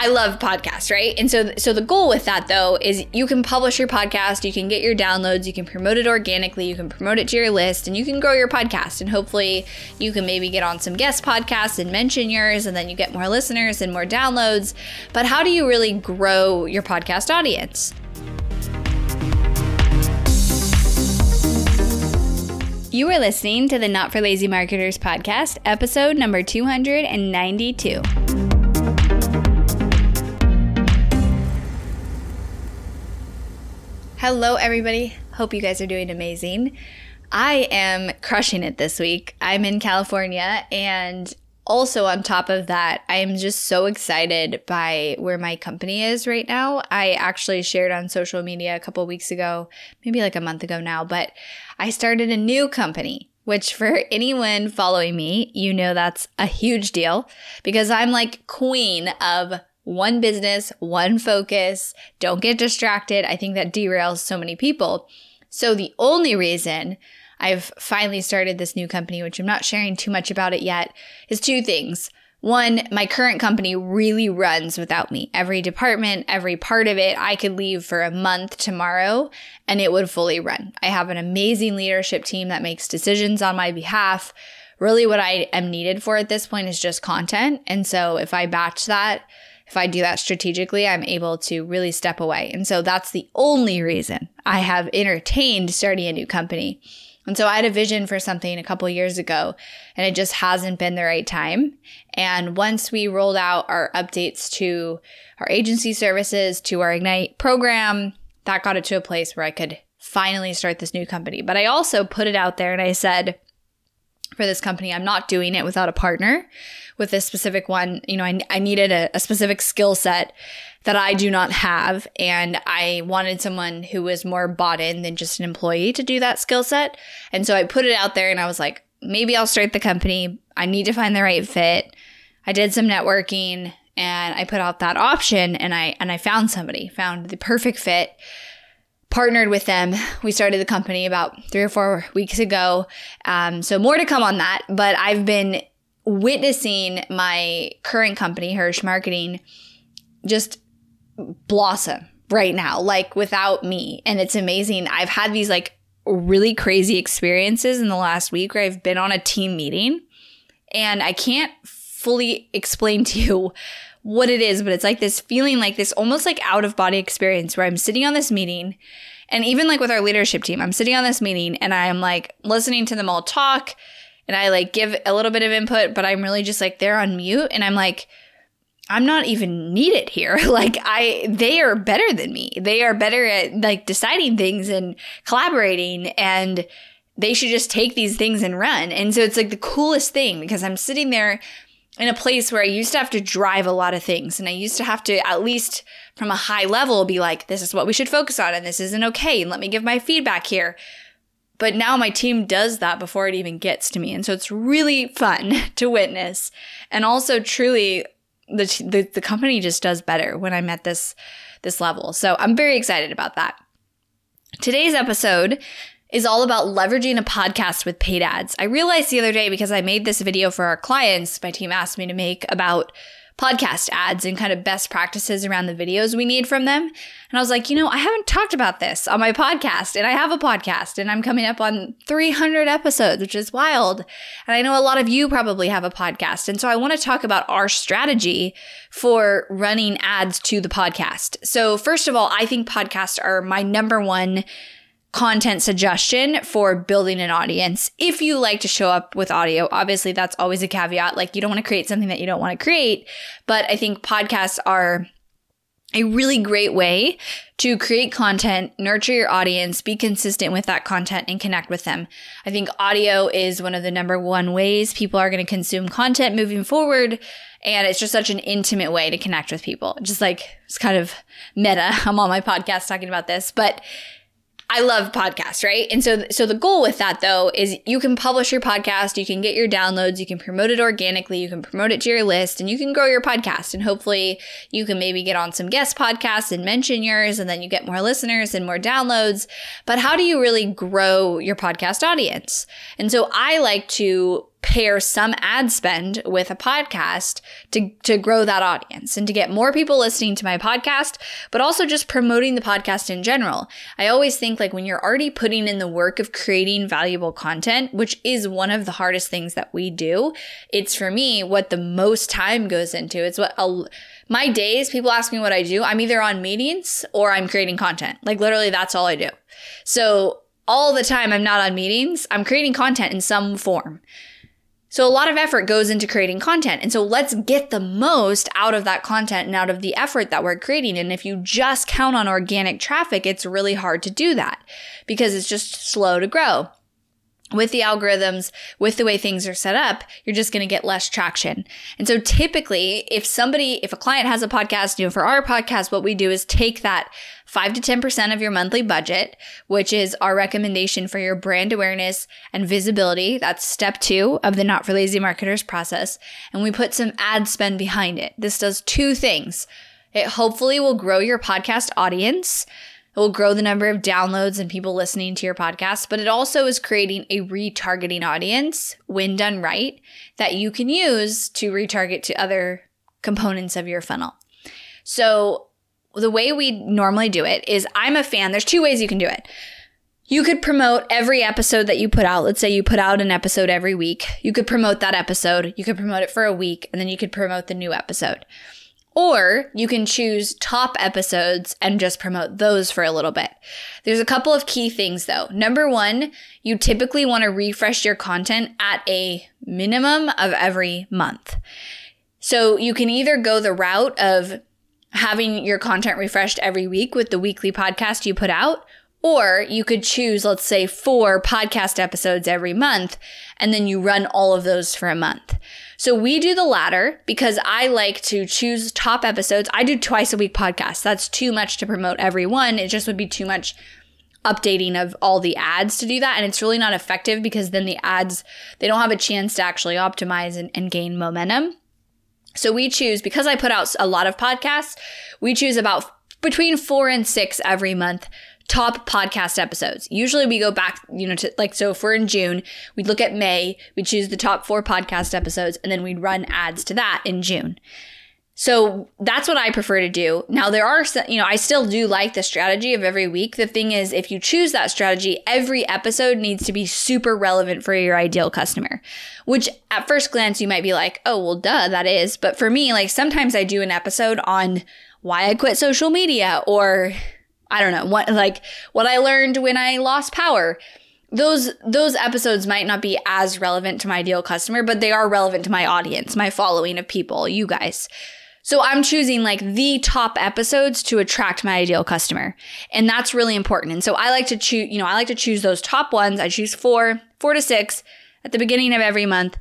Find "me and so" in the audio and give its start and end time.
203.98-204.32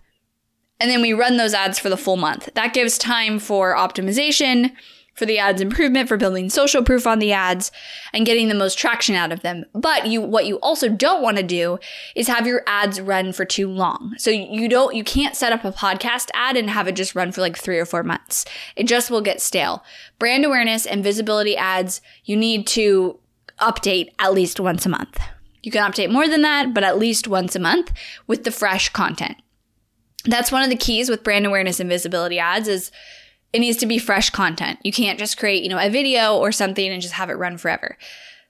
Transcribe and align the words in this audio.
And 0.80 0.92
then 0.92 1.02
we 1.02 1.14
run 1.14 1.38
those 1.38 1.54
ads 1.54 1.80
for 1.80 1.88
the 1.90 1.96
full 1.96 2.18
month. 2.18 2.50
That 2.54 2.74
gives 2.74 2.98
time 2.98 3.40
for 3.40 3.74
optimization, 3.76 4.74
for 5.18 5.26
the 5.26 5.40
ads 5.40 5.62
improvement, 5.62 6.08
for 6.08 6.16
building 6.16 6.48
social 6.50 6.84
proof 6.84 7.08
on 7.08 7.18
the 7.18 7.34
ads 7.34 7.72
and 8.14 8.26
getting 8.26 8.48
the 8.48 8.56
most 8.56 8.78
traction 8.78 9.16
out 9.16 9.32
of 9.32 9.42
them. 9.42 9.66
But 9.74 10.06
you, 10.06 10.22
what 10.22 10.46
you 10.46 10.58
also 10.60 10.88
don't 10.88 11.24
want 11.24 11.38
to 11.38 11.44
do 11.44 11.80
is 12.16 12.28
have 12.28 12.46
your 12.46 12.62
ads 12.68 13.02
run 13.02 13.34
for 13.34 13.44
too 13.44 13.68
long. 13.68 14.14
So 14.20 14.30
you 14.30 14.70
don't, 14.70 14.96
you 14.96 15.04
can't 15.04 15.36
set 15.36 15.52
up 15.52 15.66
a 15.66 15.72
podcast 15.72 16.30
ad 16.36 16.56
and 16.56 16.70
have 16.70 16.88
it 16.88 16.96
just 16.96 17.16
run 17.16 17.32
for 17.32 17.42
like 17.42 17.58
three 17.58 17.80
or 17.80 17.86
four 17.86 18.04
months. 18.04 18.46
It 18.76 18.84
just 18.84 19.10
will 19.10 19.22
get 19.22 19.42
stale. 19.42 19.84
Brand 20.20 20.46
awareness 20.46 20.86
and 20.86 21.04
visibility 21.04 21.58
ads, 21.58 22.00
you 22.24 22.38
need 22.38 22.68
to 22.68 23.20
update 23.60 24.12
at 24.20 24.34
least 24.34 24.60
once 24.60 24.86
a 24.86 24.90
month. 24.90 25.20
You 25.64 25.72
can 25.72 25.92
update 25.92 26.12
more 26.12 26.28
than 26.28 26.44
that, 26.44 26.76
but 26.76 26.84
at 26.84 27.00
least 27.00 27.28
once 27.28 27.56
a 27.56 27.60
month 27.60 27.92
with 28.28 28.44
the 28.44 28.52
fresh 28.52 28.90
content. 28.90 29.38
That's 30.26 30.52
one 30.52 30.62
of 30.62 30.70
the 30.70 30.76
keys 30.76 31.10
with 31.10 31.24
brand 31.24 31.48
awareness 31.48 31.80
and 31.80 31.90
visibility 31.90 32.38
ads 32.38 32.68
is 32.68 32.92
it 33.54 33.60
needs 33.60 33.78
to 33.78 33.86
be 33.86 33.98
fresh 33.98 34.30
content. 34.30 34.80
You 34.84 34.92
can't 34.92 35.20
just 35.20 35.38
create, 35.38 35.64
you 35.64 35.70
know, 35.70 35.80
a 35.80 35.90
video 35.90 36.38
or 36.38 36.52
something 36.52 36.92
and 36.92 37.02
just 37.02 37.14
have 37.14 37.30
it 37.30 37.36
run 37.36 37.58
forever. 37.58 37.98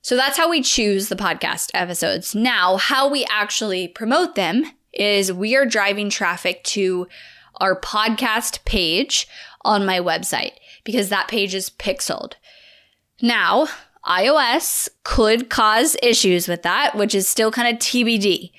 So 0.01 0.15
that's 0.15 0.37
how 0.37 0.49
we 0.49 0.61
choose 0.61 1.09
the 1.09 1.15
podcast 1.15 1.69
episodes. 1.73 2.33
Now, 2.33 2.77
how 2.77 3.09
we 3.09 3.25
actually 3.29 3.87
promote 3.87 4.35
them 4.35 4.65
is 4.93 5.31
we 5.33 5.55
are 5.55 5.65
driving 5.65 6.09
traffic 6.09 6.63
to 6.63 7.07
our 7.55 7.79
podcast 7.79 8.63
page 8.65 9.27
on 9.63 9.85
my 9.85 9.99
website 9.99 10.53
because 10.83 11.09
that 11.09 11.27
page 11.27 11.53
is 11.53 11.69
pixeled. 11.69 12.33
Now, 13.21 13.67
iOS 14.05 14.87
could 15.03 15.49
cause 15.49 15.97
issues 16.01 16.47
with 16.47 16.63
that, 16.63 16.95
which 16.95 17.13
is 17.13 17.27
still 17.27 17.51
kind 17.51 17.67
of 17.67 17.81
TBD 17.81 18.51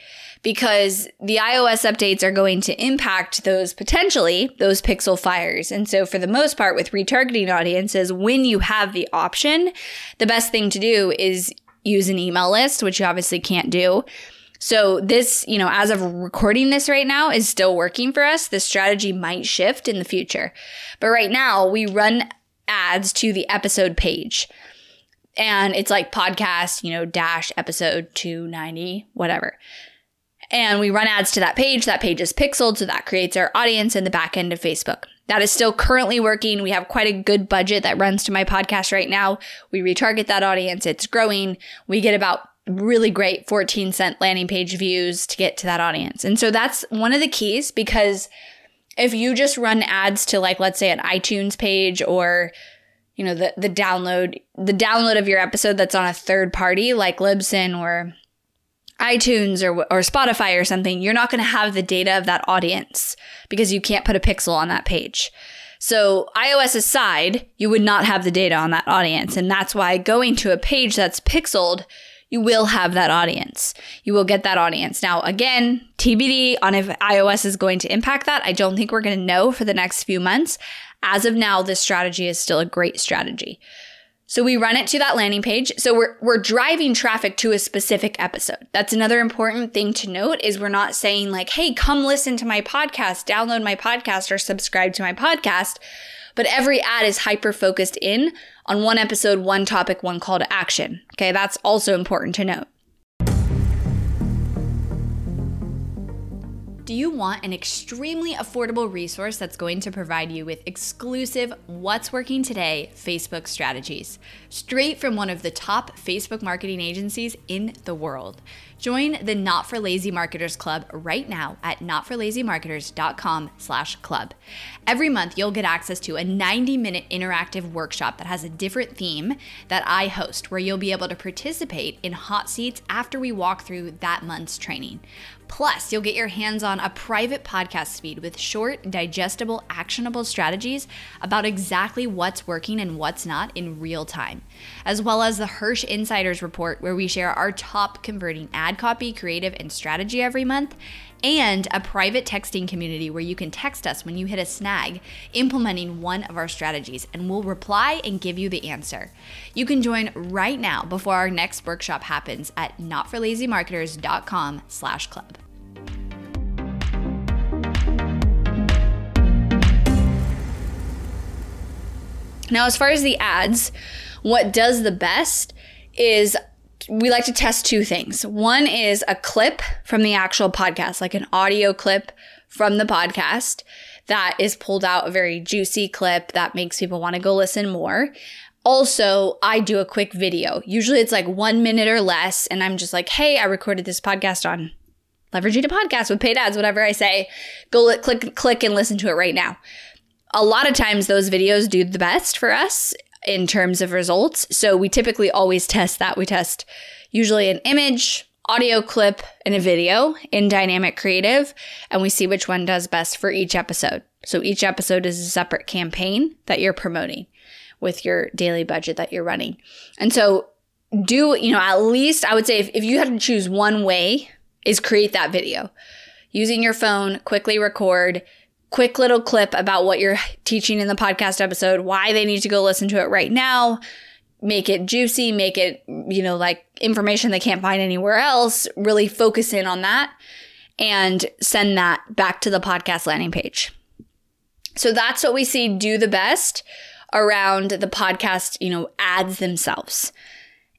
because 0.43 1.09
the 1.21 1.37
iOS 1.37 1.91
updates 1.91 2.23
are 2.23 2.31
going 2.31 2.61
to 2.63 2.85
impact 2.85 3.45
those 3.45 3.75
potentially 3.75 4.55
those 4.59 4.81
pixel 4.81 5.19
fires. 5.19 5.73
And 5.73 5.89
so 5.89 6.07
for 6.07 6.19
the 6.19 6.27
most 6.27 6.57
part 6.57 6.77
with 6.77 6.93
retargeting 6.93 7.55
audiences, 7.55 8.13
when 8.13 8.45
you 8.45 8.61
have 8.61 8.93
the 8.93 9.09
option, 9.13 9.73
the 10.19 10.27
best 10.27 10.53
thing 10.53 10.71
to 10.71 10.79
do 10.79 11.13
is 11.19 11.53
use 11.85 12.09
an 12.09 12.19
email 12.19 12.51
list, 12.51 12.83
which 12.83 13.01
you 13.01 13.07
obviously 13.07 13.41
can't 13.41 13.71
do. 13.71 14.05
So 14.61 15.01
this, 15.01 15.45
you 15.47 15.59
know, 15.59 15.69
as 15.71 15.91
of 15.91 16.03
recording 16.03 16.71
this 16.71 16.89
right 16.89 17.07
now 17.07 17.31
is 17.31 17.49
still 17.49 17.77
working 17.77 18.13
for 18.13 18.25
us. 18.25 18.49
The 18.49 18.61
strategy 18.61 19.13
might 19.13 19.47
shift 19.47 19.87
in 19.87 19.99
the 19.99 20.05
future. 20.05 20.53
But 20.99 21.09
right 21.09 21.31
now 21.31 21.69
we 21.69 21.87
run 21.87 22.29
ads 22.67 23.13
to 23.15 23.33
the 23.33 23.49
episode 23.49 23.97
page. 23.97 24.49
And 25.37 25.77
it's 25.77 25.91
like 25.91 26.11
podcast, 26.11 26.83
you 26.83 26.91
know, 26.91 27.05
dash 27.05 27.53
episode 27.57 28.09
290, 28.15 29.07
whatever 29.15 29.57
and 30.51 30.81
we 30.81 30.91
run 30.91 31.07
ads 31.07 31.31
to 31.33 31.41
that 31.41 31.57
page. 31.57 31.85
That 31.85 32.01
page 32.01 32.21
is 32.21 32.33
pixeled, 32.33 32.79
so 32.79 32.87
that 32.87 33.07
creates 33.07 33.37
our 33.37 33.51
audience 33.55 33.95
in 33.95 34.05
the 34.05 34.11
back 34.11 34.37
end 34.37 34.53
of 34.53 34.61
Facebook. 34.61 35.05
That 35.27 35.43
is 35.43 35.51
still 35.51 35.73
currently 35.73 36.21
working. 36.21 36.63
We 36.63 36.71
have 36.71 36.89
quite 36.89 37.07
a 37.07 37.23
good 37.23 37.49
budget 37.49 37.83
that 37.83 37.99
runs 37.99 38.25
to 38.25 38.33
my 38.33 38.45
podcast 38.45 38.93
right 38.93 39.11
now. 39.11 39.39
We 39.71 39.81
retarget 39.81 40.27
that 40.27 40.43
audience, 40.43 40.87
it's 40.87 41.07
growing. 41.07 41.59
We 41.87 42.01
get 42.01 42.15
about 42.15 42.49
really 42.67 43.11
great 43.11 43.49
14 43.49 43.93
cent 43.93 44.21
landing 44.21 44.47
page 44.47 44.77
views 44.77 45.27
to 45.27 45.37
get 45.37 45.57
to 45.59 45.67
that 45.67 45.81
audience. 45.81 46.25
And 46.25 46.39
so 46.39 46.51
that's 46.51 46.85
one 46.91 47.13
of 47.13 47.21
the 47.21 47.29
keys 47.29 47.71
because 47.71 48.29
if 48.97 49.15
you 49.15 49.35
just 49.35 49.57
run 49.57 49.83
ads 49.83 50.27
to 50.27 50.41
like 50.41 50.61
let's 50.61 50.79
say 50.79 50.91
an 50.91 50.99
iTunes 50.99 51.57
page 51.57 52.03
or 52.03 52.53
you 53.17 53.25
know 53.25 53.35
the 53.35 53.55
the 53.57 53.71
download 53.71 54.41
the 54.57 54.73
download 54.73 55.19
of 55.19 55.29
your 55.29 55.39
episode 55.39 55.77
that's 55.77 55.95
on 55.95 56.07
a 56.07 56.13
third 56.13 56.53
party 56.53 56.93
like 56.93 57.19
Libsyn 57.19 57.79
or 57.79 58.13
iTunes 59.01 59.63
or 59.63 59.85
or 59.93 60.01
Spotify 60.01 60.61
or 60.61 60.65
something, 60.65 61.01
you're 61.01 61.15
not 61.15 61.31
going 61.31 61.43
to 61.43 61.49
have 61.49 61.75
the 61.75 61.83
data 61.83 62.17
of 62.17 62.27
that 62.27 62.45
audience 62.49 63.17
because 63.49 63.73
you 63.73 63.81
can't 63.81 64.05
put 64.05 64.17
a 64.17 64.21
pixel 64.21 64.55
on 64.55 64.69
that 64.69 64.85
page. 64.85 65.31
So 65.79 66.29
iOS 66.37 66.75
aside, 66.75 67.47
you 67.57 67.71
would 67.71 67.83
not 67.83 68.05
have 68.05 68.25
the 68.25 68.31
data 68.31 68.57
on 68.57 68.71
that 68.73 68.89
audience. 68.89 69.37
And 69.37 69.51
that's 69.51 69.75
why 69.75 69.97
going 69.97 70.35
to 70.37 70.53
a 70.53 70.59
page 70.59 70.97
that's 70.97 71.21
pixeled, 71.21 71.85
you 72.31 72.41
will 72.41 72.67
have 72.67 72.95
that 72.95 73.11
audience. 73.11 73.75
You 74.03 74.13
will 74.13 74.25
get 74.25 74.43
that 74.43 74.59
audience. 74.59 75.03
Now, 75.03 75.21
again, 75.23 75.87
TBD 75.99 76.57
on 76.63 76.75
if 76.75 76.89
iOS 76.99 77.45
is 77.45 77.57
going 77.57 77.79
to 77.81 77.93
impact 77.93 78.27
that. 78.27 78.43
I 78.45 78.53
don't 78.53 78.77
think 78.77 78.91
we're 78.91 79.01
going 79.01 79.19
to 79.19 79.25
know 79.25 79.53
for 79.53 79.65
the 79.65 79.75
next 79.75 80.05
few 80.05 80.21
months. 80.21 80.59
As 81.03 81.25
of 81.25 81.35
now, 81.35 81.63
this 81.63 81.81
strategy 81.81 82.27
is 82.27 82.39
still 82.39 82.59
a 82.59 82.67
great 82.67 82.99
strategy. 82.99 83.61
So 84.31 84.45
we 84.45 84.59
run 84.59 84.77
it 84.77 84.87
to 84.89 84.99
that 84.99 85.17
landing 85.17 85.41
page. 85.41 85.73
So 85.79 85.95
we're, 85.95 86.17
we're 86.21 86.37
driving 86.37 86.93
traffic 86.93 87.39
to 87.39 87.53
a 87.53 87.59
specific 87.59 88.15
episode. 88.19 88.69
That's 88.73 88.93
another 88.93 89.21
important 89.21 89.73
thing 89.73 89.95
to 89.95 90.11
note 90.11 90.43
is 90.43 90.59
we're 90.59 90.69
not 90.69 90.95
saying 90.95 91.31
like, 91.31 91.49
Hey, 91.49 91.73
come 91.73 92.05
listen 92.05 92.37
to 92.37 92.45
my 92.45 92.61
podcast, 92.61 93.27
download 93.27 93.65
my 93.65 93.75
podcast 93.75 94.31
or 94.31 94.37
subscribe 94.37 94.93
to 94.93 95.03
my 95.03 95.15
podcast. 95.15 95.79
But 96.35 96.45
every 96.47 96.79
ad 96.83 97.07
is 97.07 97.19
hyper 97.19 97.55
focused 97.55 97.97
in 98.03 98.33
on 98.67 98.83
one 98.83 98.99
episode, 98.99 99.39
one 99.39 99.65
topic, 99.65 100.03
one 100.03 100.21
call 100.21 100.39
to 100.39 100.53
action. 100.53 101.01
Okay. 101.15 101.33
That's 101.33 101.57
also 101.65 101.95
important 101.95 102.35
to 102.35 102.45
note. 102.45 102.69
Do 106.89 106.95
you 106.95 107.11
want 107.11 107.45
an 107.45 107.53
extremely 107.53 108.33
affordable 108.33 108.91
resource 108.91 109.37
that's 109.37 109.59
going 109.59 109.81
to 109.81 109.91
provide 109.91 110.33
you 110.33 110.47
with 110.47 110.63
exclusive 110.65 111.53
What's 111.67 112.15
Working 112.15 112.43
Today 112.43 112.91
Facebook 112.95 113.47
strategies, 113.47 114.19
straight 114.49 114.99
from 114.99 115.15
one 115.15 115.29
of 115.29 115.43
the 115.43 115.51
top 115.51 115.99
Facebook 115.99 116.41
marketing 116.41 116.81
agencies 116.81 117.37
in 117.47 117.75
the 117.85 117.95
world? 117.95 118.41
Join 118.79 119.19
the 119.23 119.35
Not 119.35 119.69
for 119.69 119.79
Lazy 119.79 120.11
Marketers 120.11 120.57
Club 120.57 120.87
right 120.93 121.29
now 121.29 121.59
at 121.63 121.81
notforlazymarketers.com 121.81 123.51
slash 123.59 123.97
club. 123.97 124.33
Every 124.87 125.09
month, 125.09 125.37
you'll 125.37 125.51
get 125.51 125.65
access 125.67 126.01
to 126.01 126.17
a 126.17 126.23
90-minute 126.23 127.05
interactive 127.11 127.73
workshop 127.73 128.17
that 128.17 128.29
has 128.29 128.45
a 128.45 128.49
different 128.49 128.97
theme 128.97 129.35
that 129.67 129.83
I 129.85 130.07
host, 130.07 130.51
where 130.51 130.61
you'll 130.61 130.79
be 130.79 130.93
able 130.93 131.09
to 131.09 131.17
participate 131.17 131.99
in 132.03 132.13
hot 132.13 132.49
seats 132.49 132.81
after 132.89 133.19
we 133.19 133.33
walk 133.33 133.63
through 133.63 133.91
that 134.01 134.23
month's 134.23 134.57
training. 134.57 135.01
Plus, 135.49 135.93
you'll 135.93 136.03
get 136.03 136.15
your 136.15 136.29
hands 136.29 136.63
on 136.63 136.79
a 136.79 136.91
private 136.91 137.43
podcast 137.43 138.01
feed 138.01 138.21
with 138.21 138.39
short, 138.39 138.91
digestible, 138.91 139.65
actionable 139.69 140.23
strategies 140.23 140.87
about 141.21 141.47
exactly 141.47 142.07
what's 142.07 142.47
working 142.47 142.79
and 142.79 142.99
what's 142.99 143.27
not 143.27 143.51
in 143.57 143.81
real 143.81 144.05
time, 144.05 144.43
as 144.85 145.03
well 145.03 145.23
as 145.23 145.39
the 145.39 145.47
Hirsh 145.47 145.85
Insiders 145.85 146.43
Report, 146.43 146.81
where 146.81 146.95
we 146.95 147.09
share 147.09 147.33
our 147.33 147.51
top 147.51 148.03
converting 148.03 148.49
ad 148.53 148.79
copy, 148.79 149.13
creative, 149.13 149.55
and 149.59 149.73
strategy 149.73 150.23
every 150.23 150.45
month, 150.45 150.77
and 151.23 151.67
a 151.71 151.81
private 151.81 152.25
texting 152.25 152.69
community 152.69 153.11
where 153.11 153.23
you 153.23 153.35
can 153.35 153.51
text 153.51 153.87
us 153.87 154.05
when 154.05 154.17
you 154.17 154.27
hit 154.27 154.39
a 154.39 154.45
snag 154.45 155.01
implementing 155.33 156.01
one 156.01 156.25
of 156.25 156.37
our 156.37 156.49
strategies 156.49 157.07
and 157.13 157.29
we'll 157.29 157.43
reply 157.43 158.01
and 158.05 158.21
give 158.21 158.39
you 158.39 158.49
the 158.49 158.69
answer. 158.69 159.11
You 159.55 159.67
can 159.67 159.83
join 159.83 160.11
right 160.15 160.59
now 160.59 160.83
before 160.83 161.15
our 161.15 161.31
next 161.31 161.67
workshop 161.67 162.05
happens 162.05 162.53
at 162.57 162.77
notforlazymarketers.com 162.79 164.63
slash 164.69 165.07
club. 165.09 165.39
Now, 172.51 172.67
as 172.67 172.77
far 172.77 172.89
as 172.89 173.03
the 173.03 173.19
ads, 173.19 173.73
what 174.23 174.53
does 174.53 174.83
the 174.83 174.91
best 174.91 175.53
is 175.95 176.37
we 176.89 177.11
like 177.11 177.25
to 177.27 177.33
test 177.33 177.67
two 177.67 177.85
things. 177.85 178.25
One 178.25 178.67
is 178.67 179.05
a 179.07 179.15
clip 179.15 179.61
from 179.85 180.03
the 180.03 180.15
actual 180.15 180.51
podcast, 180.51 181.01
like 181.01 181.15
an 181.15 181.27
audio 181.33 181.73
clip 181.73 182.13
from 182.49 182.79
the 182.79 182.85
podcast 182.85 183.63
that 184.07 184.37
is 184.39 184.57
pulled 184.57 184.85
out 184.85 185.07
a 185.07 185.11
very 185.11 185.39
juicy 185.39 185.89
clip 185.89 186.33
that 186.33 186.55
makes 186.55 186.79
people 186.79 187.01
want 187.01 187.15
to 187.15 187.21
go 187.21 187.35
listen 187.35 187.69
more. 187.69 188.09
Also, 188.65 189.39
I 189.43 189.61
do 189.61 189.79
a 189.79 189.85
quick 189.85 190.13
video. 190.13 190.63
Usually 190.67 191.01
it's 191.01 191.13
like 191.13 191.27
one 191.27 191.63
minute 191.63 191.89
or 191.89 192.01
less. 192.01 192.47
And 192.49 192.63
I'm 192.63 192.77
just 192.77 192.93
like, 192.93 193.09
hey, 193.11 193.39
I 193.39 193.45
recorded 193.45 193.85
this 193.85 194.01
podcast 194.01 194.49
on 194.49 194.73
leveraging 195.33 195.65
a 195.65 195.69
podcast 195.69 196.11
with 196.11 196.21
paid 196.21 196.37
ads, 196.37 196.57
whatever 196.57 196.83
I 196.83 196.93
say. 196.93 197.29
Go 197.71 197.85
li- 197.85 197.99
click, 197.99 198.35
click 198.35 198.63
and 198.63 198.75
listen 198.75 198.99
to 198.99 199.09
it 199.09 199.15
right 199.15 199.35
now. 199.35 199.59
A 200.35 200.45
lot 200.45 200.69
of 200.69 200.75
times 200.75 201.07
those 201.07 201.31
videos 201.31 201.69
do 201.69 201.85
the 201.85 201.99
best 201.99 202.37
for 202.37 202.51
us 202.51 202.95
in 203.29 203.47
terms 203.47 203.81
of 203.81 203.93
results. 203.93 204.47
So 204.51 204.77
we 204.77 204.89
typically 204.89 205.31
always 205.31 205.67
test 205.67 205.99
that. 205.99 206.17
We 206.17 206.27
test 206.27 206.65
usually 207.11 207.51
an 207.51 207.59
image, 207.59 208.29
audio 208.47 208.81
clip, 208.81 209.23
and 209.45 209.55
a 209.55 209.61
video 209.61 210.15
in 210.33 210.49
dynamic 210.49 210.97
creative, 210.97 211.53
and 211.91 212.01
we 212.01 212.09
see 212.09 212.27
which 212.27 212.49
one 212.49 212.65
does 212.65 212.87
best 212.87 213.19
for 213.19 213.31
each 213.31 213.55
episode. 213.55 214.03
So 214.25 214.43
each 214.43 214.65
episode 214.65 215.05
is 215.05 215.21
a 215.21 215.25
separate 215.31 215.67
campaign 215.67 216.37
that 216.47 216.61
you're 216.61 216.73
promoting 216.73 217.27
with 217.81 218.05
your 218.05 218.31
daily 218.35 218.65
budget 218.65 218.97
that 218.97 219.13
you're 219.13 219.23
running. 219.23 219.59
And 219.99 220.13
so 220.13 220.47
do, 221.05 221.37
you 221.39 221.53
know, 221.53 221.61
at 221.61 221.83
least 221.83 222.25
I 222.25 222.35
would 222.35 222.47
say 222.47 222.59
if, 222.59 222.71
if 222.73 222.83
you 222.83 222.99
had 222.99 223.09
to 223.09 223.19
choose 223.19 223.49
one 223.49 223.85
way 223.85 224.31
is 224.65 224.81
create 224.81 225.13
that 225.13 225.33
video 225.33 225.71
using 226.31 226.63
your 226.63 226.75
phone, 226.75 227.21
quickly 227.21 227.59
record, 227.59 228.23
quick 228.71 228.99
little 228.99 229.21
clip 229.21 229.55
about 229.55 229.85
what 229.85 229.99
you're 229.99 230.19
teaching 230.45 230.81
in 230.81 230.89
the 230.89 230.95
podcast 230.95 231.41
episode, 231.41 231.81
why 231.81 232.13
they 232.13 232.25
need 232.25 232.41
to 232.41 232.49
go 232.49 232.63
listen 232.63 232.89
to 232.89 233.01
it 233.01 233.07
right 233.07 233.33
now, 233.33 233.79
make 234.43 234.69
it 234.69 234.87
juicy, 234.87 235.33
make 235.33 235.57
it, 235.57 235.83
you 235.87 236.23
know, 236.23 236.37
like 236.37 236.65
information 236.81 237.31
they 237.31 237.41
can't 237.41 237.63
find 237.63 237.81
anywhere 237.81 238.19
else, 238.19 238.69
really 238.77 239.09
focus 239.09 239.53
in 239.53 239.67
on 239.67 239.83
that 239.83 240.13
and 240.79 241.27
send 241.41 241.77
that 241.77 242.03
back 242.11 242.41
to 242.43 242.51
the 242.51 242.61
podcast 242.61 243.07
landing 243.07 243.31
page. 243.31 243.73
So 244.77 244.93
that's 244.93 245.25
what 245.25 245.35
we 245.35 245.45
see 245.45 245.77
do 245.77 245.99
the 245.99 246.07
best 246.07 246.63
around 247.13 247.71
the 247.71 247.89
podcast, 247.89 248.59
you 248.61 248.71
know, 248.71 248.91
ads 248.99 249.39
themselves. 249.39 250.13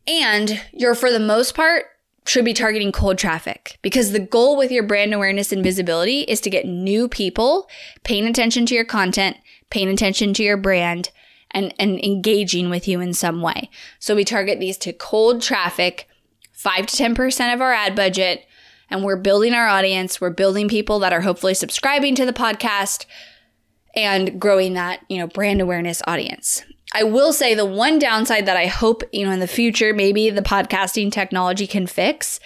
And 0.07 0.61
you're 0.71 0.95
for 0.95 1.11
the 1.11 1.19
most 1.19 1.53
part 1.53 1.85
should 2.25 2.45
be 2.45 2.53
targeting 2.53 2.91
cold 2.91 3.17
traffic 3.17 3.79
because 3.81 4.11
the 4.11 4.19
goal 4.19 4.57
with 4.57 4.71
your 4.71 4.83
brand 4.83 5.13
awareness 5.13 5.51
and 5.51 5.63
visibility 5.63 6.21
is 6.21 6.41
to 6.41 6.49
get 6.49 6.65
new 6.65 7.07
people 7.07 7.67
paying 8.03 8.27
attention 8.27 8.65
to 8.67 8.75
your 8.75 8.85
content, 8.85 9.37
paying 9.69 9.89
attention 9.89 10.33
to 10.33 10.43
your 10.43 10.57
brand, 10.57 11.09
and, 11.51 11.73
and 11.79 12.03
engaging 12.03 12.69
with 12.69 12.87
you 12.87 12.99
in 13.01 13.13
some 13.13 13.41
way. 13.41 13.69
So 13.97 14.15
we 14.15 14.23
target 14.23 14.59
these 14.59 14.77
to 14.79 14.93
cold 14.93 15.41
traffic, 15.41 16.07
5 16.53 16.87
to 16.87 17.03
10% 17.03 17.53
of 17.53 17.61
our 17.61 17.73
ad 17.73 17.95
budget, 17.95 18.45
and 18.89 19.03
we're 19.03 19.17
building 19.17 19.53
our 19.53 19.67
audience. 19.67 20.19
We're 20.19 20.29
building 20.29 20.67
people 20.67 20.99
that 20.99 21.13
are 21.13 21.21
hopefully 21.21 21.53
subscribing 21.53 22.15
to 22.15 22.25
the 22.25 22.33
podcast 22.33 23.05
and 23.95 24.39
growing 24.39 24.73
that, 24.73 25.01
you 25.09 25.17
know, 25.17 25.27
brand 25.27 25.61
awareness 25.61 26.01
audience. 26.07 26.63
I 26.93 27.03
will 27.03 27.33
say 27.33 27.53
the 27.53 27.65
one 27.65 27.99
downside 27.99 28.47
that 28.47 28.57
I 28.57 28.65
hope, 28.65 29.03
you 29.11 29.25
know, 29.25 29.31
in 29.31 29.39
the 29.39 29.47
future, 29.47 29.93
maybe 29.93 30.29
the 30.31 30.41
podcasting 30.41 31.11
technology 31.11 31.67
can 31.67 31.85
fix 31.85 32.39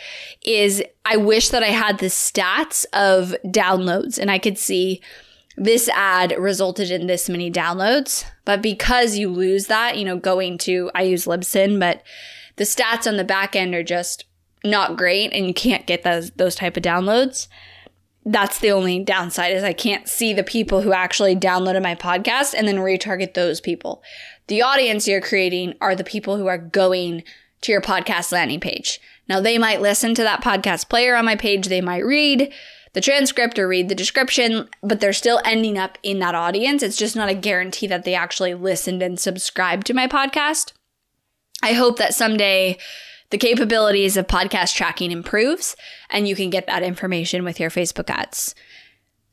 is 0.46 0.84
I 1.06 1.16
wish 1.16 1.50
that 1.50 1.64
I 1.64 1.68
had 1.68 2.00
the 2.00 2.08
stats 2.08 2.86
of 2.92 3.36
downloads 3.46 4.20
and 4.20 4.30
I 4.30 4.40
could 4.40 4.58
see 4.58 5.02
this 5.56 5.88
ad 5.90 6.36
resulted 6.38 6.92
in 6.92 7.08
this 7.08 7.30
many 7.30 7.50
downloads. 7.50 8.26
But 8.44 8.62
because 8.62 9.18
you 9.18 9.30
lose 9.30 9.68
that, 9.68 9.98
you 9.98 10.04
know, 10.04 10.18
going 10.18 10.58
to, 10.60 10.92
I 10.94 11.04
use 11.04 11.26
Libsyn, 11.26 11.80
but 11.80 12.04
the 12.58 12.66
stats 12.66 13.08
on 13.08 13.16
the 13.16 13.24
back 13.24 13.56
end 13.56 13.74
are 13.74 13.84
just 13.84 14.26
not 14.66 14.98
great 14.98 15.32
and 15.32 15.48
you 15.48 15.54
can't 15.54 15.86
get 15.86 16.04
those, 16.04 16.32
those 16.32 16.56
type 16.56 16.76
of 16.76 16.84
downloads 16.84 17.48
that's 18.26 18.60
the 18.60 18.72
only 18.72 19.04
downside 19.04 19.52
is 19.52 19.64
I 19.64 19.74
can't 19.74 20.08
see 20.08 20.34
the 20.34 20.44
people 20.44 20.82
who 20.82 20.94
actually 20.94 21.36
downloaded 21.36 21.84
my 21.84 21.96
podcast 21.96 22.54
and 22.54 22.68
then 22.68 22.78
retarget 22.78 23.34
those 23.34 23.60
people. 23.60 24.02
The 24.48 24.62
audience 24.62 25.08
you're 25.08 25.22
creating 25.22 25.76
are 25.80 25.96
the 25.96 26.04
people 26.04 26.38
who 26.38 26.48
are 26.48 26.58
going 26.58 27.24
to 27.62 27.72
your 27.72 27.82
podcast 27.82 28.32
landing 28.32 28.60
page. 28.60 29.00
Now 29.30 29.40
they 29.40 29.58
might 29.58 29.82
listen 29.82 30.14
to 30.16 30.24
that 30.24 30.44
podcast 30.44 30.90
player 30.90 31.16
on 31.16 31.26
my 31.26 31.36
page, 31.36 31.68
they 31.68 31.82
might 31.82 32.06
read 32.06 32.52
the 32.94 33.02
transcript 33.02 33.58
or 33.58 33.68
read 33.68 33.90
the 33.90 33.96
description, 33.96 34.70
but 34.82 35.00
they're 35.00 35.14
still 35.14 35.42
ending 35.44 35.78
up 35.78 35.98
in 36.04 36.20
that 36.20 36.36
audience. 36.36 36.84
It's 36.84 36.98
just 36.98 37.16
not 37.16 37.30
a 37.30 37.34
guarantee 37.34 37.88
that 37.88 38.04
they 38.04 38.14
actually 38.14 38.54
listened 38.54 39.02
and 39.02 39.20
subscribed 39.20 39.88
to 39.88 39.94
my 39.94 40.08
podcast. 40.08 40.74
I 41.64 41.74
hope 41.74 41.98
that 41.98 42.14
someday 42.14 42.78
the 43.32 43.38
capabilities 43.40 44.16
of 44.16 44.28
podcast 44.28 44.76
tracking 44.76 45.12
improves 45.12 45.76
and 46.10 46.28
you 46.28 46.36
can 46.36 46.52
get 46.52 46.68
that 46.68 46.84
information 46.84 47.44
with 47.44 47.60
your 47.60 47.72
Facebook 47.72 48.10
ads. 48.10 48.54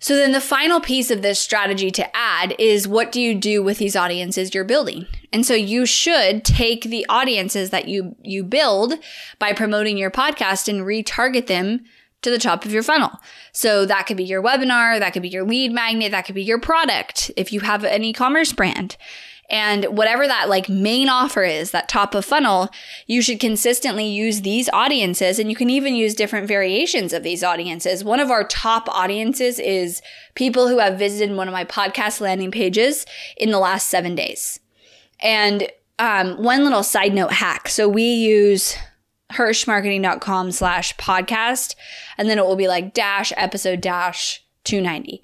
So 0.00 0.16
then 0.16 0.32
the 0.32 0.40
final 0.40 0.80
piece 0.80 1.10
of 1.10 1.20
this 1.20 1.38
strategy 1.38 1.90
to 1.90 2.16
add 2.16 2.54
is 2.58 2.88
what 2.88 3.12
do 3.12 3.20
you 3.20 3.34
do 3.34 3.62
with 3.62 3.78
these 3.78 3.94
audiences 3.94 4.54
you're 4.54 4.64
building? 4.64 5.06
And 5.30 5.44
so 5.44 5.54
you 5.54 5.84
should 5.84 6.44
take 6.44 6.84
the 6.84 7.06
audiences 7.08 7.70
that 7.70 7.86
you 7.86 8.16
you 8.22 8.42
build 8.42 8.94
by 9.38 9.52
promoting 9.52 9.98
your 9.98 10.10
podcast 10.10 10.68
and 10.68 10.80
retarget 10.80 11.46
them 11.46 11.84
to 12.22 12.30
the 12.30 12.38
top 12.38 12.64
of 12.64 12.72
your 12.72 12.82
funnel. 12.82 13.12
So 13.52 13.84
that 13.86 14.06
could 14.06 14.16
be 14.16 14.24
your 14.24 14.42
webinar, 14.42 14.98
that 14.98 15.12
could 15.12 15.22
be 15.22 15.28
your 15.28 15.44
lead 15.44 15.72
magnet, 15.72 16.10
that 16.12 16.24
could 16.24 16.34
be 16.34 16.42
your 16.42 16.60
product 16.60 17.30
if 17.36 17.52
you 17.52 17.60
have 17.60 17.84
an 17.84 18.02
e-commerce 18.02 18.52
brand. 18.52 18.96
And 19.50 19.84
whatever 19.86 20.28
that 20.28 20.48
like 20.48 20.68
main 20.68 21.08
offer 21.08 21.42
is, 21.42 21.72
that 21.72 21.88
top 21.88 22.14
of 22.14 22.24
funnel, 22.24 22.70
you 23.08 23.20
should 23.20 23.40
consistently 23.40 24.06
use 24.06 24.42
these 24.42 24.68
audiences 24.72 25.40
and 25.40 25.50
you 25.50 25.56
can 25.56 25.68
even 25.68 25.96
use 25.96 26.14
different 26.14 26.46
variations 26.46 27.12
of 27.12 27.24
these 27.24 27.42
audiences. 27.42 28.04
One 28.04 28.20
of 28.20 28.30
our 28.30 28.44
top 28.44 28.88
audiences 28.88 29.58
is 29.58 30.02
people 30.36 30.68
who 30.68 30.78
have 30.78 30.98
visited 30.98 31.36
one 31.36 31.48
of 31.48 31.52
my 31.52 31.64
podcast 31.64 32.20
landing 32.20 32.52
pages 32.52 33.04
in 33.36 33.50
the 33.50 33.58
last 33.58 33.88
seven 33.88 34.14
days. 34.14 34.60
And 35.18 35.68
um, 35.98 36.42
one 36.42 36.62
little 36.62 36.84
side 36.84 37.12
note 37.12 37.32
hack. 37.32 37.68
So 37.68 37.88
we 37.88 38.04
use 38.04 38.76
hirshmarketing.com 39.32 40.52
slash 40.52 40.96
podcast, 40.96 41.74
and 42.16 42.28
then 42.28 42.38
it 42.38 42.44
will 42.44 42.56
be 42.56 42.68
like 42.68 42.94
dash 42.94 43.32
episode 43.36 43.80
dash 43.80 44.42
290. 44.64 45.22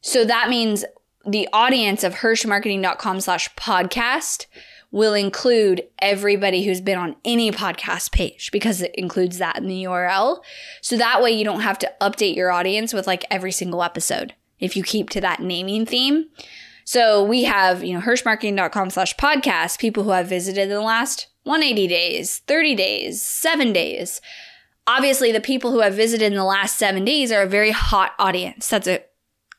So 0.00 0.24
that 0.24 0.48
means 0.48 0.84
the 1.28 1.48
audience 1.52 2.04
of 2.04 2.16
hirshmarketing.com 2.16 3.20
slash 3.20 3.54
podcast 3.54 4.46
will 4.90 5.12
include 5.14 5.86
everybody 5.98 6.64
who's 6.64 6.80
been 6.80 6.98
on 6.98 7.14
any 7.24 7.50
podcast 7.50 8.10
page 8.10 8.50
because 8.50 8.80
it 8.80 8.94
includes 8.94 9.38
that 9.38 9.58
in 9.58 9.68
the 9.68 9.84
URL. 9.84 10.40
So 10.80 10.96
that 10.96 11.22
way 11.22 11.30
you 11.30 11.44
don't 11.44 11.60
have 11.60 11.78
to 11.80 11.92
update 12.00 12.34
your 12.34 12.50
audience 12.50 12.94
with 12.94 13.06
like 13.06 13.24
every 13.30 13.52
single 13.52 13.82
episode 13.82 14.34
if 14.58 14.76
you 14.76 14.82
keep 14.82 15.10
to 15.10 15.20
that 15.20 15.40
naming 15.40 15.84
theme. 15.84 16.26
So 16.84 17.22
we 17.22 17.44
have, 17.44 17.84
you 17.84 17.92
know, 17.92 18.00
hirshmarketing.com 18.00 18.90
slash 18.90 19.14
podcast, 19.16 19.78
people 19.78 20.04
who 20.04 20.10
have 20.10 20.26
visited 20.26 20.62
in 20.62 20.70
the 20.70 20.80
last 20.80 21.26
180 21.42 21.86
days, 21.86 22.38
30 22.46 22.74
days, 22.74 23.20
seven 23.20 23.74
days. 23.74 24.22
Obviously, 24.86 25.30
the 25.30 25.40
people 25.40 25.70
who 25.70 25.80
have 25.80 25.92
visited 25.92 26.32
in 26.32 26.34
the 26.38 26.44
last 26.44 26.78
seven 26.78 27.04
days 27.04 27.30
are 27.30 27.42
a 27.42 27.46
very 27.46 27.72
hot 27.72 28.14
audience. 28.18 28.68
That's 28.68 28.88
a 28.88 29.02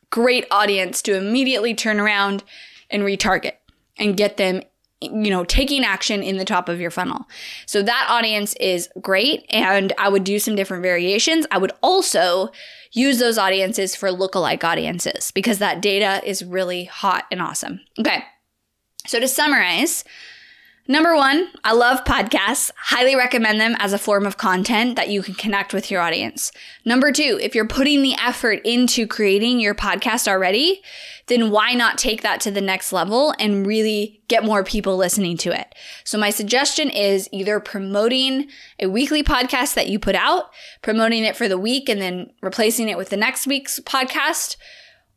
great 0.09 0.45
audience 0.51 1.01
to 1.03 1.15
immediately 1.15 1.73
turn 1.73 1.99
around 1.99 2.43
and 2.89 3.03
retarget 3.03 3.53
and 3.97 4.17
get 4.17 4.37
them 4.37 4.61
you 5.01 5.29
know, 5.29 5.45
taking 5.45 5.85
action 5.85 6.21
in 6.21 6.37
the 6.37 6.45
top 6.45 6.67
of 6.67 6.81
your 6.81 6.91
funnel. 6.91 7.25
So 7.65 7.81
that 7.81 8.07
audience 8.09 8.53
is 8.55 8.89
great. 8.99 9.45
And 9.49 9.93
I 9.97 10.09
would 10.09 10.25
do 10.25 10.39
some 10.39 10.55
different 10.55 10.83
variations. 10.83 11.47
I 11.51 11.57
would 11.57 11.71
also 11.81 12.49
use 12.91 13.19
those 13.19 13.37
audiences 13.37 13.95
for 13.95 14.09
lookalike 14.09 14.63
audiences 14.63 15.31
because 15.31 15.59
that 15.59 15.81
data 15.81 16.21
is 16.27 16.43
really 16.43 16.85
hot 16.85 17.25
and 17.31 17.41
awesome. 17.41 17.79
Okay. 17.97 18.23
So 19.07 19.19
to 19.19 19.27
summarize, 19.27 20.03
Number 20.91 21.15
one, 21.15 21.49
I 21.63 21.73
love 21.73 22.03
podcasts. 22.03 22.71
Highly 22.75 23.15
recommend 23.15 23.61
them 23.61 23.75
as 23.77 23.93
a 23.93 23.99
form 23.99 24.25
of 24.25 24.37
content 24.37 24.95
that 24.95 25.09
you 25.09 25.21
can 25.21 25.35
connect 25.35 25.71
with 25.71 25.91
your 25.91 26.01
audience. 26.01 26.51
Number 26.83 27.11
two, 27.11 27.37
if 27.39 27.53
you're 27.53 27.67
putting 27.67 28.01
the 28.01 28.15
effort 28.15 28.61
into 28.65 29.05
creating 29.05 29.59
your 29.59 29.75
podcast 29.75 30.27
already, 30.27 30.81
then 31.27 31.51
why 31.51 31.75
not 31.75 31.99
take 31.99 32.23
that 32.23 32.41
to 32.41 32.49
the 32.49 32.59
next 32.59 32.91
level 32.91 33.35
and 33.37 33.67
really 33.67 34.23
get 34.29 34.43
more 34.43 34.63
people 34.63 34.97
listening 34.97 35.37
to 35.37 35.51
it? 35.51 35.75
So 36.05 36.17
my 36.17 36.31
suggestion 36.31 36.89
is 36.89 37.29
either 37.31 37.59
promoting 37.59 38.47
a 38.79 38.87
weekly 38.87 39.21
podcast 39.21 39.75
that 39.75 39.89
you 39.89 39.99
put 39.99 40.15
out, 40.15 40.45
promoting 40.81 41.23
it 41.23 41.37
for 41.37 41.47
the 41.47 41.59
week 41.59 41.87
and 41.87 42.01
then 42.01 42.31
replacing 42.41 42.89
it 42.89 42.97
with 42.97 43.09
the 43.09 43.15
next 43.15 43.45
week's 43.45 43.79
podcast, 43.81 44.57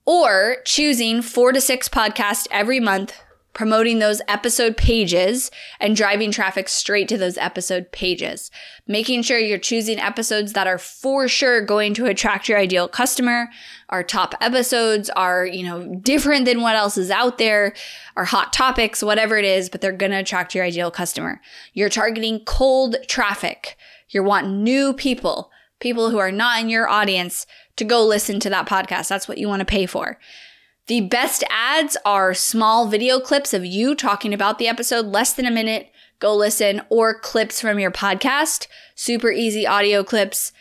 or 0.05 0.57
choosing 0.67 1.23
four 1.23 1.51
to 1.51 1.63
six 1.63 1.89
podcasts 1.89 2.47
every 2.51 2.79
month 2.79 3.15
promoting 3.53 3.99
those 3.99 4.23
episode 4.29 4.77
pages 4.77 5.51
and 5.79 5.95
driving 5.95 6.31
traffic 6.31 6.69
straight 6.69 7.09
to 7.09 7.19
those 7.19 7.37
episode 7.37 7.93
pages. 7.93 8.51
Making 8.87 9.23
sure 9.23 9.39
you're 9.39 9.59
choosing 9.59 9.99
episodes 9.99 10.55
that 10.55 10.67
are 10.67 10.79
for 10.79 11.29
sure 11.29 11.65
going 11.65 11.95
to 11.95 12.07
attract 12.07 12.49
your 12.49 12.59
ideal 12.59 12.89
customer. 12.89 13.49
Our 13.91 14.03
top 14.03 14.35
episodes 14.41 15.11
are, 15.11 15.45
you 15.45 15.65
know, 15.65 15.95
different 15.97 16.47
than 16.47 16.63
what 16.63 16.77
else 16.77 16.97
is 16.97 17.11
out 17.11 17.39
there, 17.39 17.75
our 18.17 18.25
hot 18.25 18.53
topics, 18.53 19.03
whatever 19.03 19.37
it 19.37 19.45
is, 19.45 19.69
but 19.69 19.81
they're 19.81 19.93
going 19.93 20.13
to 20.13 20.19
attract 20.19 20.55
your 20.55 20.65
ideal 20.65 20.91
customer. 20.91 21.41
You're 21.75 21.91
targeting 21.91 22.45
cold 22.45 22.97
traffic. 23.07 23.77
You 24.09 24.23
want 24.23 24.49
new 24.49 24.93
people, 24.93 25.51
people 25.81 26.11
who 26.11 26.19
are 26.19 26.33
not 26.33 26.61
in 26.61 26.69
your 26.69 26.89
audience 26.89 27.47
to 27.77 27.85
go 27.85 28.05
listen 28.05 28.41
to 28.41 28.51
that 28.51 28.69
podcast. 28.69 29.09
That's 29.09 29.29
what 29.29 29.39
you 29.39 29.49
want 29.49 29.61
to 29.61 29.67
pay 29.67 29.87
for. 29.87 30.19
The 30.89 31.01
best 31.01 31.45
ads 31.49 31.97
are 32.05 32.35
small 32.35 32.89
video 32.89 33.21
clips 33.21 33.55
of 33.55 33.65
you 33.65 33.95
talking 33.95 34.35
about 34.35 34.59
the 34.59 34.67
episode, 34.67 35.07
less 35.07 35.33
than 35.33 35.47
a 35.47 35.51
minute. 35.51 35.91
Go 36.19 36.35
listen, 36.35 36.83
or 36.89 37.19
clips 37.19 37.61
from 37.61 37.79
your 37.79 37.91
podcast, 37.91 38.67
super 38.95 39.31
easy 39.31 39.67
audio 39.67 40.03
clips. 40.03 40.53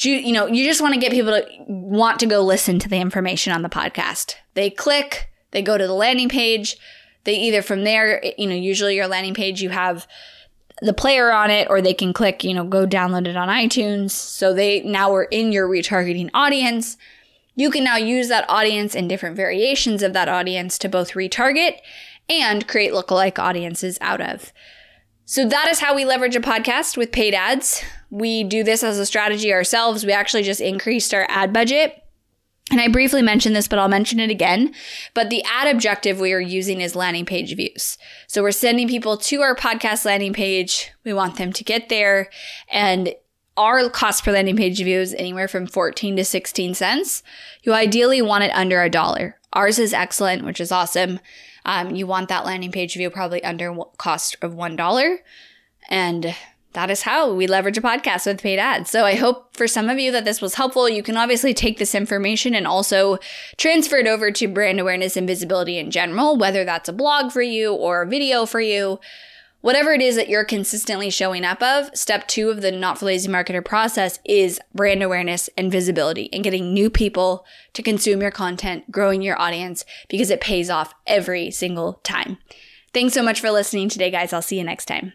You, 0.00 0.32
know, 0.32 0.46
you 0.46 0.64
just 0.64 0.80
want 0.80 0.94
to 0.94 1.00
get 1.00 1.12
people 1.12 1.32
to 1.32 1.46
want 1.68 2.20
to 2.20 2.26
go 2.26 2.42
listen 2.42 2.78
to 2.80 2.88
the 2.88 2.98
information 2.98 3.52
on 3.52 3.62
the 3.62 3.68
podcast. 3.68 4.34
They 4.54 4.70
click, 4.70 5.30
they 5.52 5.62
go 5.62 5.78
to 5.78 5.86
the 5.86 5.94
landing 5.94 6.28
page. 6.28 6.76
They 7.24 7.34
either 7.34 7.62
from 7.62 7.82
there, 7.82 8.22
you 8.38 8.46
know, 8.46 8.54
usually 8.54 8.94
your 8.94 9.08
landing 9.08 9.34
page, 9.34 9.60
you 9.60 9.70
have 9.70 10.06
the 10.80 10.92
player 10.92 11.32
on 11.32 11.50
it, 11.50 11.68
or 11.68 11.80
they 11.80 11.94
can 11.94 12.12
click, 12.12 12.44
you 12.44 12.54
know, 12.54 12.64
go 12.64 12.86
download 12.86 13.26
it 13.26 13.36
on 13.36 13.48
iTunes. 13.48 14.10
So 14.10 14.52
they 14.52 14.82
now 14.82 15.12
are 15.14 15.24
in 15.24 15.50
your 15.50 15.68
retargeting 15.68 16.30
audience 16.34 16.96
you 17.56 17.70
can 17.70 17.82
now 17.82 17.96
use 17.96 18.28
that 18.28 18.48
audience 18.48 18.94
and 18.94 19.08
different 19.08 19.34
variations 19.34 20.02
of 20.02 20.12
that 20.12 20.28
audience 20.28 20.78
to 20.78 20.88
both 20.88 21.12
retarget 21.12 21.78
and 22.28 22.68
create 22.68 22.92
lookalike 22.92 23.38
audiences 23.38 23.98
out 24.00 24.20
of. 24.20 24.52
So 25.24 25.48
that 25.48 25.66
is 25.68 25.80
how 25.80 25.94
we 25.94 26.04
leverage 26.04 26.36
a 26.36 26.40
podcast 26.40 26.96
with 26.96 27.10
paid 27.10 27.34
ads. 27.34 27.82
We 28.10 28.44
do 28.44 28.62
this 28.62 28.84
as 28.84 28.98
a 28.98 29.06
strategy 29.06 29.52
ourselves. 29.52 30.06
We 30.06 30.12
actually 30.12 30.44
just 30.44 30.60
increased 30.60 31.12
our 31.12 31.26
ad 31.28 31.52
budget. 31.52 32.00
And 32.70 32.80
I 32.80 32.88
briefly 32.88 33.22
mentioned 33.22 33.54
this, 33.54 33.68
but 33.68 33.78
I'll 33.78 33.88
mention 33.88 34.20
it 34.20 34.30
again. 34.30 34.74
But 35.14 35.30
the 35.30 35.42
ad 35.44 35.72
objective 35.72 36.20
we 36.20 36.32
are 36.32 36.40
using 36.40 36.80
is 36.80 36.96
landing 36.96 37.24
page 37.24 37.54
views. 37.56 37.96
So 38.26 38.42
we're 38.42 38.52
sending 38.52 38.88
people 38.88 39.16
to 39.16 39.40
our 39.40 39.54
podcast 39.54 40.04
landing 40.04 40.32
page. 40.32 40.90
We 41.04 41.12
want 41.12 41.38
them 41.38 41.52
to 41.52 41.64
get 41.64 41.88
there 41.88 42.28
and 42.68 43.14
our 43.56 43.88
cost 43.88 44.24
per 44.24 44.32
landing 44.32 44.56
page 44.56 44.78
view 44.78 45.00
is 45.00 45.14
anywhere 45.14 45.48
from 45.48 45.66
14 45.66 46.16
to 46.16 46.24
16 46.24 46.74
cents. 46.74 47.22
You 47.62 47.72
ideally 47.72 48.22
want 48.22 48.44
it 48.44 48.50
under 48.54 48.82
a 48.82 48.90
dollar. 48.90 49.38
Ours 49.52 49.78
is 49.78 49.94
excellent, 49.94 50.44
which 50.44 50.60
is 50.60 50.70
awesome. 50.70 51.20
Um, 51.64 51.94
you 51.94 52.06
want 52.06 52.28
that 52.28 52.44
landing 52.44 52.72
page 52.72 52.94
view 52.94 53.10
probably 53.10 53.42
under 53.42 53.74
cost 53.98 54.36
of 54.42 54.52
$1. 54.52 55.18
And 55.88 56.34
that 56.76 56.90
is 56.90 57.02
how 57.02 57.32
we 57.32 57.46
leverage 57.46 57.78
a 57.78 57.80
podcast 57.80 58.26
with 58.26 58.42
paid 58.42 58.58
ads. 58.58 58.90
So 58.90 59.04
I 59.06 59.14
hope 59.14 59.56
for 59.56 59.66
some 59.66 59.88
of 59.88 59.98
you 59.98 60.12
that 60.12 60.26
this 60.26 60.42
was 60.42 60.54
helpful. 60.54 60.90
You 60.90 61.02
can 61.02 61.16
obviously 61.16 61.54
take 61.54 61.78
this 61.78 61.94
information 61.94 62.54
and 62.54 62.66
also 62.66 63.16
transfer 63.56 63.96
it 63.96 64.06
over 64.06 64.30
to 64.30 64.46
brand 64.46 64.78
awareness 64.78 65.16
and 65.16 65.26
visibility 65.26 65.78
in 65.78 65.90
general, 65.90 66.36
whether 66.36 66.66
that's 66.66 66.90
a 66.90 66.92
blog 66.92 67.32
for 67.32 67.40
you 67.40 67.72
or 67.72 68.02
a 68.02 68.06
video 68.06 68.44
for 68.44 68.60
you. 68.60 69.00
Whatever 69.66 69.90
it 69.90 70.00
is 70.00 70.14
that 70.14 70.28
you're 70.28 70.44
consistently 70.44 71.10
showing 71.10 71.44
up 71.44 71.60
of, 71.60 71.90
step 71.92 72.28
two 72.28 72.50
of 72.50 72.62
the 72.62 72.70
Not 72.70 72.98
for 72.98 73.06
Lazy 73.06 73.28
Marketer 73.28 73.64
process 73.64 74.20
is 74.24 74.60
brand 74.72 75.02
awareness 75.02 75.50
and 75.58 75.72
visibility 75.72 76.32
and 76.32 76.44
getting 76.44 76.72
new 76.72 76.88
people 76.88 77.44
to 77.72 77.82
consume 77.82 78.22
your 78.22 78.30
content, 78.30 78.88
growing 78.92 79.22
your 79.22 79.36
audience 79.42 79.84
because 80.08 80.30
it 80.30 80.40
pays 80.40 80.70
off 80.70 80.94
every 81.04 81.50
single 81.50 81.94
time. 82.04 82.38
Thanks 82.94 83.12
so 83.12 83.24
much 83.24 83.40
for 83.40 83.50
listening 83.50 83.88
today, 83.88 84.08
guys. 84.08 84.32
I'll 84.32 84.40
see 84.40 84.56
you 84.56 84.62
next 84.62 84.84
time. 84.84 85.14